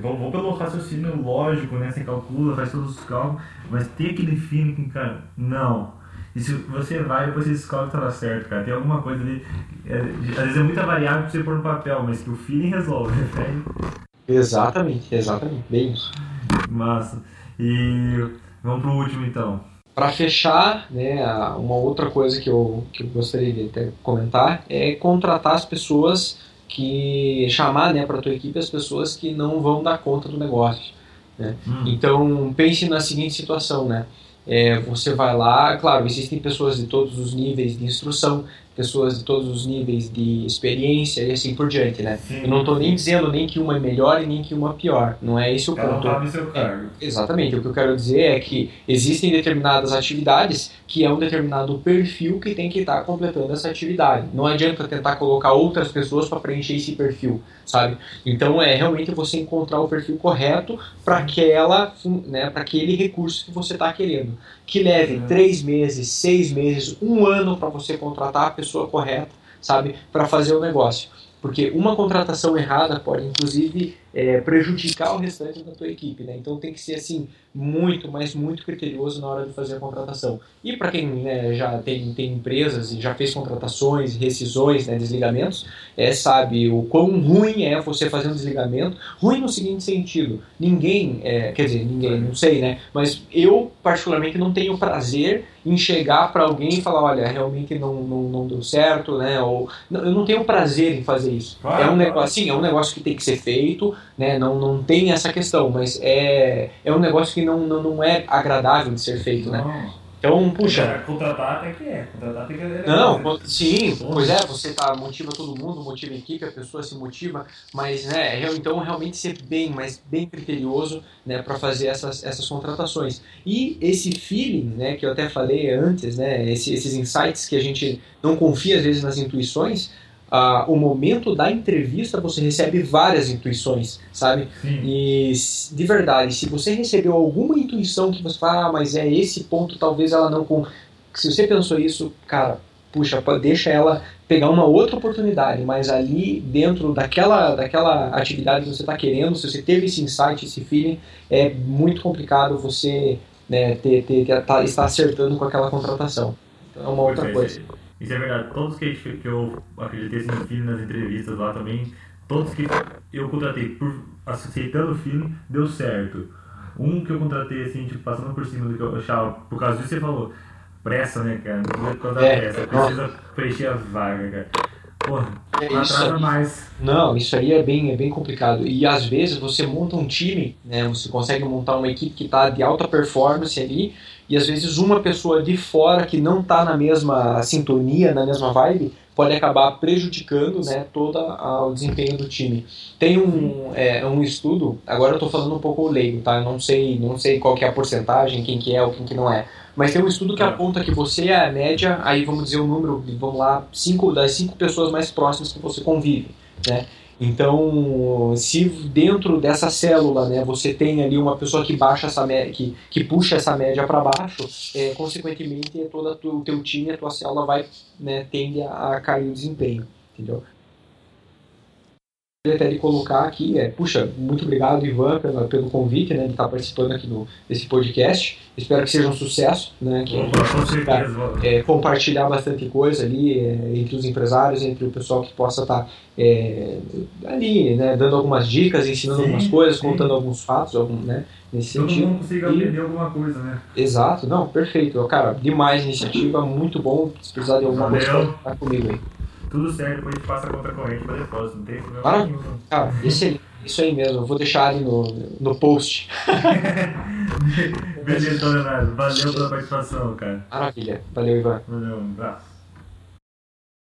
vou, 0.00 0.16
vou 0.16 0.30
pelo 0.30 0.54
raciocínio 0.54 1.20
lógico, 1.20 1.76
né? 1.76 1.90
Você 1.90 2.04
calcula, 2.04 2.56
faz 2.56 2.70
todos 2.70 2.98
os 2.98 3.04
cálculos, 3.04 3.42
mas 3.70 3.88
tem 3.88 4.10
aquele 4.10 4.36
feeling 4.36 4.74
que, 4.74 4.88
cara, 4.90 5.24
não. 5.36 5.92
E 6.34 6.40
se 6.40 6.54
você 6.54 7.02
vai, 7.02 7.26
depois 7.26 7.44
você 7.44 7.52
descobre 7.52 7.86
que 7.86 7.92
tava 7.92 8.10
certo, 8.10 8.48
cara. 8.48 8.64
Tem 8.64 8.72
alguma 8.72 9.02
coisa 9.02 9.22
ali. 9.22 9.44
é, 9.86 9.98
às 9.98 10.44
vezes 10.44 10.56
é 10.56 10.62
muita 10.62 10.86
variável 10.86 11.22
pra 11.22 11.30
você 11.30 11.42
pôr 11.42 11.56
no 11.56 11.62
papel, 11.62 12.02
mas 12.04 12.22
que 12.22 12.30
o 12.30 12.36
feeling 12.36 12.70
resolve, 12.70 13.12
né? 13.36 13.62
Exatamente, 14.26 15.14
exatamente, 15.14 15.64
bem 15.68 15.92
isso. 15.92 16.10
Massa. 16.70 17.22
E 17.58 18.26
vamos 18.62 18.80
pro 18.80 18.92
último 18.92 19.26
então. 19.26 19.60
Para 19.94 20.08
fechar, 20.08 20.86
né, 20.90 21.22
uma 21.58 21.74
outra 21.74 22.10
coisa 22.10 22.40
que 22.40 22.48
eu, 22.48 22.86
que 22.92 23.02
eu 23.02 23.08
gostaria 23.08 23.52
de 23.52 23.66
até 23.66 23.92
comentar 24.02 24.64
é 24.70 24.94
contratar 24.94 25.54
as 25.54 25.66
pessoas 25.66 26.40
que 26.74 27.46
chamar, 27.50 27.92
né, 27.94 28.06
para 28.06 28.20
tua 28.22 28.32
equipe 28.34 28.58
as 28.58 28.70
pessoas 28.70 29.16
que 29.16 29.32
não 29.32 29.60
vão 29.60 29.82
dar 29.82 29.98
conta 29.98 30.28
do 30.28 30.38
negócio. 30.38 30.92
Hum, 31.66 31.84
Então 31.86 32.52
pense 32.54 32.88
na 32.88 33.00
seguinte 33.00 33.34
situação, 33.34 33.86
né? 33.88 34.06
é, 34.46 34.80
você 34.80 35.14
vai 35.14 35.36
lá, 35.36 35.76
claro, 35.76 36.06
existem 36.06 36.38
pessoas 36.38 36.76
de 36.76 36.86
todos 36.86 37.18
os 37.18 37.32
níveis 37.34 37.78
de 37.78 37.84
instrução, 37.84 38.44
pessoas 38.74 39.18
de 39.18 39.24
todos 39.24 39.48
os 39.48 39.66
níveis 39.66 40.10
de 40.10 40.46
experiência 40.46 41.22
e 41.22 41.32
assim 41.32 41.54
por 41.54 41.68
diante, 41.68 42.02
né? 42.02 42.16
Sim. 42.16 42.42
Eu 42.42 42.48
não 42.48 42.60
estou 42.60 42.78
nem 42.78 42.94
dizendo 42.94 43.30
nem 43.30 43.46
que 43.46 43.58
uma 43.58 43.76
é 43.76 43.80
melhor 43.80 44.22
e 44.22 44.26
nem 44.26 44.42
que 44.42 44.54
uma 44.54 44.70
é 44.70 44.72
pior, 44.72 45.18
não 45.20 45.38
é 45.38 45.54
esse 45.54 45.70
o 45.70 45.74
Cada 45.74 45.88
um 45.88 45.94
ponto. 45.94 46.08
tá 46.08 46.20
no 46.20 46.30
seu 46.30 46.46
cargo. 46.50 46.88
Exatamente, 47.00 47.56
o 47.56 47.60
que 47.60 47.68
eu 47.68 47.74
quero 47.74 47.94
dizer 47.94 48.20
é 48.20 48.40
que 48.40 48.70
existem 48.86 49.30
determinadas 49.30 49.92
atividades 49.92 50.72
que 50.86 51.04
é 51.04 51.10
um 51.10 51.18
determinado 51.18 51.78
perfil 51.78 52.38
que 52.38 52.54
tem 52.54 52.68
que 52.68 52.80
estar 52.80 53.02
completando 53.04 53.52
essa 53.52 53.68
atividade. 53.68 54.28
Não 54.34 54.46
adianta 54.46 54.86
tentar 54.86 55.16
colocar 55.16 55.52
outras 55.52 55.88
pessoas 55.88 56.28
para 56.28 56.38
preencher 56.38 56.76
esse 56.76 56.92
perfil, 56.92 57.40
sabe? 57.64 57.96
Então 58.26 58.60
é 58.60 58.74
realmente 58.74 59.10
você 59.12 59.38
encontrar 59.40 59.80
o 59.80 59.88
perfil 59.88 60.16
correto 60.18 60.78
para 61.04 61.18
aquela, 61.18 61.94
né, 62.26 62.50
para 62.50 62.60
aquele 62.60 62.94
recurso 62.94 63.44
que 63.46 63.50
você 63.50 63.72
está 63.72 63.92
querendo. 63.92 64.36
Que 64.66 64.82
leve 64.82 65.14
Sim. 65.14 65.26
três 65.26 65.62
meses, 65.62 66.08
seis 66.08 66.52
meses, 66.52 66.96
um 67.00 67.26
ano 67.26 67.56
para 67.56 67.68
você 67.68 67.96
contratar 67.96 68.46
a 68.46 68.50
pessoa 68.62 68.86
correta, 68.86 69.32
sabe? 69.60 69.96
Para 70.10 70.26
fazer 70.26 70.54
o 70.54 70.60
negócio. 70.60 71.10
Porque 71.40 71.70
uma 71.70 71.96
contratação 71.96 72.56
errada 72.56 73.00
pode, 73.00 73.26
inclusive, 73.26 73.98
é, 74.14 74.40
prejudicar 74.40 75.14
o 75.14 75.18
restante 75.18 75.62
da 75.62 75.72
tua 75.72 75.88
equipe, 75.88 76.22
né? 76.22 76.36
Então 76.36 76.56
tem 76.58 76.72
que 76.72 76.80
ser 76.80 76.94
assim 76.94 77.28
muito, 77.54 78.10
mas 78.10 78.34
muito 78.34 78.64
criterioso 78.64 79.20
na 79.20 79.26
hora 79.26 79.46
de 79.46 79.52
fazer 79.52 79.76
a 79.76 79.78
contratação. 79.78 80.40
E 80.64 80.76
para 80.76 80.90
quem 80.90 81.06
né, 81.06 81.54
já 81.54 81.78
tem, 81.78 82.12
tem 82.14 82.32
empresas 82.32 82.92
e 82.92 83.00
já 83.00 83.14
fez 83.14 83.34
contratações, 83.34 84.16
rescisões, 84.16 84.86
né, 84.86 84.96
desligamentos, 84.96 85.66
é, 85.96 86.12
sabe 86.12 86.70
o 86.70 86.82
quão 86.84 87.20
ruim 87.20 87.64
é 87.64 87.80
você 87.80 88.08
fazer 88.08 88.28
um 88.28 88.32
desligamento. 88.32 88.96
Ruim 89.18 89.40
no 89.40 89.48
seguinte 89.48 89.84
sentido: 89.84 90.42
ninguém, 90.58 91.20
é, 91.22 91.52
quer 91.52 91.64
dizer, 91.66 91.84
ninguém, 91.84 92.20
não 92.20 92.34
sei, 92.34 92.60
né? 92.60 92.78
Mas 92.94 93.22
eu 93.32 93.70
particularmente 93.82 94.38
não 94.38 94.52
tenho 94.52 94.78
prazer 94.78 95.44
em 95.64 95.76
chegar 95.76 96.32
para 96.32 96.42
alguém 96.42 96.70
e 96.70 96.82
falar, 96.82 97.02
olha, 97.02 97.28
realmente 97.28 97.78
não, 97.78 97.94
não, 97.94 98.22
não 98.22 98.46
deu 98.46 98.62
certo, 98.62 99.16
né? 99.16 99.40
Ou 99.40 99.68
não, 99.90 100.04
eu 100.04 100.10
não 100.10 100.24
tenho 100.24 100.44
prazer 100.44 100.98
em 100.98 101.04
fazer 101.04 101.32
isso. 101.32 101.58
Claro, 101.60 101.76
é 101.76 101.84
um 101.84 101.88
claro. 101.88 101.98
negócio, 101.98 102.34
sim, 102.34 102.50
é 102.50 102.54
um 102.54 102.60
negócio 102.60 102.94
que 102.94 103.00
tem 103.00 103.14
que 103.14 103.22
ser 103.22 103.36
feito, 103.36 103.94
né? 104.16 104.38
Não, 104.38 104.58
não 104.58 104.82
tem 104.82 105.12
essa 105.12 105.32
questão, 105.32 105.70
mas 105.70 105.98
é, 106.02 106.70
é 106.84 106.92
um 106.92 106.98
negócio 106.98 107.34
que 107.34 107.44
não, 107.44 107.58
não, 107.60 107.82
não 107.82 108.04
é 108.04 108.24
agradável 108.26 108.92
de 108.94 109.00
ser 109.00 109.18
feito, 109.22 109.50
né? 109.50 109.58
Não. 109.64 110.02
Então, 110.24 110.50
puxa, 110.50 110.86
Cara, 110.86 110.98
contratar 111.00 111.56
até 111.56 111.72
que 111.72 111.82
é. 111.82 112.06
Contratar 112.12 112.46
tem 112.46 112.56
que 112.56 112.62
é. 112.62 112.84
não, 112.86 113.40
sim, 113.44 113.96
pois 114.12 114.30
é, 114.30 114.46
você 114.46 114.72
tá, 114.72 114.94
motiva 114.94 115.32
todo 115.32 115.48
mundo, 115.60 115.82
motiva 115.82 116.14
a 116.14 116.16
equipe, 116.16 116.44
a 116.44 116.52
pessoa 116.52 116.80
se 116.80 116.94
motiva, 116.94 117.44
mas 117.74 118.04
né, 118.06 118.36
real- 118.36 118.54
então 118.54 118.78
realmente 118.78 119.16
ser 119.16 119.36
bem, 119.42 119.70
mas 119.70 120.00
bem 120.08 120.28
criterioso, 120.28 121.02
né, 121.26 121.42
para 121.42 121.58
fazer 121.58 121.88
essas, 121.88 122.22
essas 122.22 122.48
contratações. 122.48 123.20
E 123.44 123.76
esse 123.80 124.12
feeling, 124.12 124.72
né, 124.76 124.94
que 124.94 125.04
eu 125.04 125.10
até 125.10 125.28
falei 125.28 125.74
antes, 125.74 126.16
né, 126.16 126.48
esse- 126.52 126.72
esses 126.72 126.94
insights 126.94 127.48
que 127.48 127.56
a 127.56 127.60
gente 127.60 128.00
não 128.22 128.36
confia 128.36 128.76
às 128.78 128.84
vezes 128.84 129.02
nas 129.02 129.18
intuições, 129.18 129.90
ah, 130.34 130.64
o 130.66 130.76
momento 130.76 131.34
da 131.34 131.52
entrevista 131.52 132.18
você 132.18 132.40
recebe 132.40 132.82
várias 132.82 133.28
intuições, 133.28 134.00
sabe? 134.10 134.48
Sim. 134.62 134.80
E 134.82 135.32
de 135.72 135.84
verdade, 135.86 136.34
se 136.34 136.48
você 136.48 136.72
recebeu 136.72 137.12
alguma 137.12 137.58
intuição 137.58 138.10
que 138.10 138.22
você 138.22 138.38
fala, 138.38 138.68
ah, 138.68 138.72
mas 138.72 138.96
é 138.96 139.06
esse 139.06 139.44
ponto, 139.44 139.78
talvez 139.78 140.12
ela 140.12 140.30
não. 140.30 140.42
Com... 140.42 140.64
Se 141.12 141.30
você 141.30 141.46
pensou 141.46 141.78
isso, 141.78 142.10
cara, 142.26 142.58
puxa, 142.90 143.22
deixa 143.42 143.68
ela 143.68 144.02
pegar 144.26 144.48
uma 144.48 144.64
outra 144.64 144.96
oportunidade, 144.96 145.62
mas 145.64 145.90
ali 145.90 146.40
dentro 146.40 146.94
daquela, 146.94 147.54
daquela 147.54 148.08
atividade 148.08 148.64
que 148.64 148.74
você 148.74 148.82
está 148.84 148.96
querendo, 148.96 149.36
se 149.36 149.46
você 149.50 149.60
teve 149.60 149.84
esse 149.84 150.00
insight, 150.02 150.46
esse 150.46 150.62
feeling, 150.62 150.98
é 151.30 151.50
muito 151.50 152.00
complicado 152.00 152.56
você 152.56 153.18
né, 153.46 153.74
ter, 153.74 154.02
ter, 154.04 154.24
ter- 154.24 154.42
tá- 154.46 154.64
estar 154.64 154.84
acertando 154.86 155.36
com 155.36 155.44
aquela 155.44 155.68
contratação. 155.68 156.34
Então 156.70 156.84
é 156.84 156.88
uma 156.88 157.02
outra 157.02 157.30
coisa. 157.30 157.60
Isso 158.02 158.12
é 158.12 158.18
verdade. 158.18 158.52
Todos 158.52 158.76
que, 158.78 158.94
que 158.94 159.28
eu 159.28 159.62
acreditei 159.78 160.18
assim, 160.20 160.28
no 160.28 160.46
feeling 160.46 160.64
nas 160.64 160.80
entrevistas 160.80 161.38
lá 161.38 161.52
também, 161.52 161.92
todos 162.28 162.52
que 162.54 162.66
eu 163.12 163.28
contratei 163.28 163.70
por 163.70 163.94
aceitando 164.26 164.92
o 164.92 164.94
feeling, 164.94 165.34
deu 165.48 165.66
certo. 165.66 166.28
Um 166.78 167.04
que 167.04 167.10
eu 167.12 167.18
contratei 167.18 167.64
assim, 167.64 167.86
tipo, 167.86 168.00
passando 168.00 168.34
por 168.34 168.46
cima 168.46 168.68
do 168.68 168.76
que 168.76 168.82
eu 168.82 168.96
achava, 168.96 169.32
por 169.48 169.58
causa 169.58 169.76
disso 169.78 169.90
você 169.90 170.00
falou, 170.00 170.32
pressa, 170.82 171.22
né, 171.22 171.40
cara? 171.44 171.62
Não 172.02 172.14
dá 172.14 172.24
É, 172.24 172.36
pressa, 172.40 172.66
precisa 172.66 173.08
preencher 173.34 173.66
a 173.66 173.74
vaga, 173.74 174.30
cara. 174.30 174.48
Porra, 174.98 175.28
É 175.60 175.66
atrasa 175.66 176.18
mais. 176.18 176.70
Não, 176.80 177.16
isso 177.16 177.36
aí 177.36 177.52
é 177.52 177.62
bem, 177.62 177.90
é 177.92 177.96
bem 177.96 178.08
complicado. 178.08 178.66
E 178.66 178.86
às 178.86 179.04
vezes 179.06 179.36
você 179.36 179.66
monta 179.66 179.96
um 179.96 180.06
time, 180.06 180.56
né? 180.64 180.86
Você 180.88 181.08
consegue 181.08 181.44
montar 181.44 181.76
uma 181.76 181.88
equipe 181.88 182.14
que 182.14 182.24
está 182.24 182.48
de 182.50 182.62
alta 182.62 182.86
performance 182.86 183.60
ali, 183.60 183.94
e 184.32 184.36
às 184.38 184.46
vezes 184.46 184.78
uma 184.78 185.00
pessoa 185.00 185.42
de 185.42 185.58
fora 185.58 186.06
que 186.06 186.18
não 186.18 186.40
está 186.40 186.64
na 186.64 186.74
mesma 186.74 187.42
sintonia, 187.42 188.14
na 188.14 188.24
mesma 188.24 188.50
vibe, 188.50 188.94
pode 189.14 189.34
acabar 189.34 189.72
prejudicando 189.72 190.64
né, 190.64 190.86
todo 190.90 191.18
o 191.18 191.74
desempenho 191.74 192.16
do 192.16 192.26
time. 192.26 192.64
Tem 192.98 193.18
um, 193.18 193.72
é, 193.74 194.06
um 194.06 194.22
estudo, 194.22 194.78
agora 194.86 195.12
eu 195.12 195.16
estou 195.16 195.28
falando 195.28 195.54
um 195.54 195.58
pouco 195.58 195.86
leigo, 195.86 196.22
tá? 196.22 196.40
Não 196.40 196.58
sei, 196.58 196.98
não 196.98 197.18
sei 197.18 197.38
qual 197.38 197.54
que 197.54 197.62
é 197.62 197.68
a 197.68 197.72
porcentagem, 197.72 198.42
quem 198.42 198.58
que 198.58 198.74
é 198.74 198.82
ou 198.82 198.90
quem 198.90 199.04
que 199.04 199.12
não 199.12 199.30
é. 199.30 199.44
Mas 199.76 199.92
tem 199.92 200.02
um 200.02 200.08
estudo 200.08 200.34
que 200.34 200.42
É. 200.42 200.46
aponta 200.46 200.82
que 200.82 200.90
você 200.94 201.28
é 201.28 201.46
a 201.46 201.52
média, 201.52 202.00
aí 202.02 202.24
vamos 202.24 202.44
dizer 202.44 202.60
o 202.60 202.66
número, 202.66 203.04
vamos 203.20 203.36
lá, 203.36 203.66
cinco, 203.70 204.14
das 204.14 204.32
cinco 204.32 204.56
pessoas 204.56 204.90
mais 204.90 205.10
próximas 205.10 205.52
que 205.52 205.58
você 205.58 205.82
convive, 205.82 206.30
né? 206.66 206.86
Então, 207.24 208.34
se 208.36 208.64
dentro 208.64 209.40
dessa 209.40 209.70
célula, 209.70 210.28
né, 210.28 210.44
você 210.44 210.74
tem 210.74 211.04
ali 211.04 211.16
uma 211.16 211.36
pessoa 211.36 211.64
que 211.64 211.76
baixa 211.76 212.08
essa 212.08 212.26
que, 212.50 212.76
que 212.90 213.04
puxa 213.04 213.36
essa 213.36 213.56
média 213.56 213.86
para 213.86 214.00
baixo, 214.00 214.48
é, 214.74 214.92
consequentemente 214.94 215.70
todo 215.90 216.18
o 216.40 216.40
teu 216.40 216.60
time, 216.64 216.90
a 216.90 216.98
tua 216.98 217.10
célula 217.10 217.46
vai, 217.46 217.64
né, 218.00 218.26
tende 218.28 218.60
a, 218.62 218.96
a 218.96 219.00
cair 219.00 219.28
o 219.28 219.32
desempenho, 219.32 219.86
entendeu? 220.12 220.42
Queria 222.44 222.56
até 222.56 222.68
de 222.70 222.78
colocar 222.80 223.20
aqui, 223.20 223.56
é, 223.56 223.68
puxa, 223.68 224.10
muito 224.18 224.42
obrigado 224.42 224.84
Ivan 224.84 225.20
pela, 225.20 225.44
pelo 225.46 225.70
convite, 225.70 226.12
né, 226.12 226.24
de 226.24 226.32
estar 226.32 226.48
participando 226.48 226.90
aqui 226.90 227.06
no, 227.06 227.24
desse 227.48 227.66
podcast. 227.66 228.36
Espero 228.56 228.82
que 228.82 228.90
seja 228.90 229.06
um 229.08 229.12
sucesso, 229.12 229.72
né, 229.80 230.02
que 230.04 230.18
a 230.18 230.24
gente 230.24 230.36
Opa, 230.40 230.52
consiga 230.56 231.06
é, 231.40 231.62
compartilhar 231.62 232.28
bastante 232.28 232.66
coisa 232.66 233.04
ali 233.04 233.38
é, 233.38 233.72
entre 233.76 233.94
os 233.94 234.04
empresários, 234.04 234.60
entre 234.64 234.84
o 234.84 234.90
pessoal 234.90 235.22
que 235.22 235.32
possa 235.34 235.62
estar 235.62 235.88
é, 236.18 236.78
ali, 237.26 237.76
né, 237.76 237.96
dando 237.96 238.16
algumas 238.16 238.48
dicas, 238.48 238.88
ensinando 238.88 239.20
Sim, 239.20 239.26
algumas 239.26 239.46
coisas, 239.46 239.76
sim. 239.76 239.86
contando 239.86 240.12
alguns 240.12 240.42
fatos, 240.42 240.74
algum, 240.74 240.96
né, 240.96 241.24
nesse 241.52 241.78
Todo 241.78 241.88
sentido. 241.88 242.08
mundo 242.08 242.18
consiga 242.18 242.48
E- 242.48 242.56
aprender 242.56 242.80
alguma 242.80 243.08
coisa, 243.08 243.38
né? 243.40 243.62
Exato, 243.76 244.26
não, 244.26 244.48
perfeito. 244.48 245.00
Cara, 245.06 245.32
demais 245.40 245.84
iniciativa, 245.84 246.44
muito 246.44 246.82
bom. 246.82 247.12
Se 247.22 247.32
precisar 247.32 247.60
de 247.60 247.66
alguma 247.66 247.88
coisa, 247.88 248.06
Valeu. 248.12 248.26
pode 248.26 248.42
falar 248.42 248.56
comigo 248.56 248.88
aí. 248.90 249.00
Tudo 249.52 249.70
certo, 249.70 249.96
depois 249.96 250.14
a 250.14 250.18
gente 250.18 250.26
passa 250.26 250.46
a 250.46 250.50
conta 250.50 250.72
corrente 250.72 251.04
pra 251.04 251.14
depósito, 251.14 251.58
não 251.58 251.64
tem 251.64 251.82
problema 251.82 252.24
nenhum. 252.24 252.38
Cara, 252.70 252.92
excelente. 253.04 253.40
Isso 253.64 253.80
aí 253.80 253.94
mesmo, 253.94 254.18
eu 254.18 254.26
vou 254.26 254.36
deixar 254.36 254.68
ali 254.68 254.80
no, 254.80 255.04
no 255.40 255.54
post. 255.54 256.08
Beleza, 258.04 258.34
então, 258.34 258.50
Leonardo. 258.50 258.96
Valeu 258.96 259.32
pela 259.32 259.48
participação, 259.50 260.16
cara. 260.16 260.44
Maravilha. 260.50 261.02
Valeu, 261.14 261.36
Ivan. 261.38 261.62
Valeu, 261.68 261.98
um 261.98 262.10
abraço. 262.12 262.51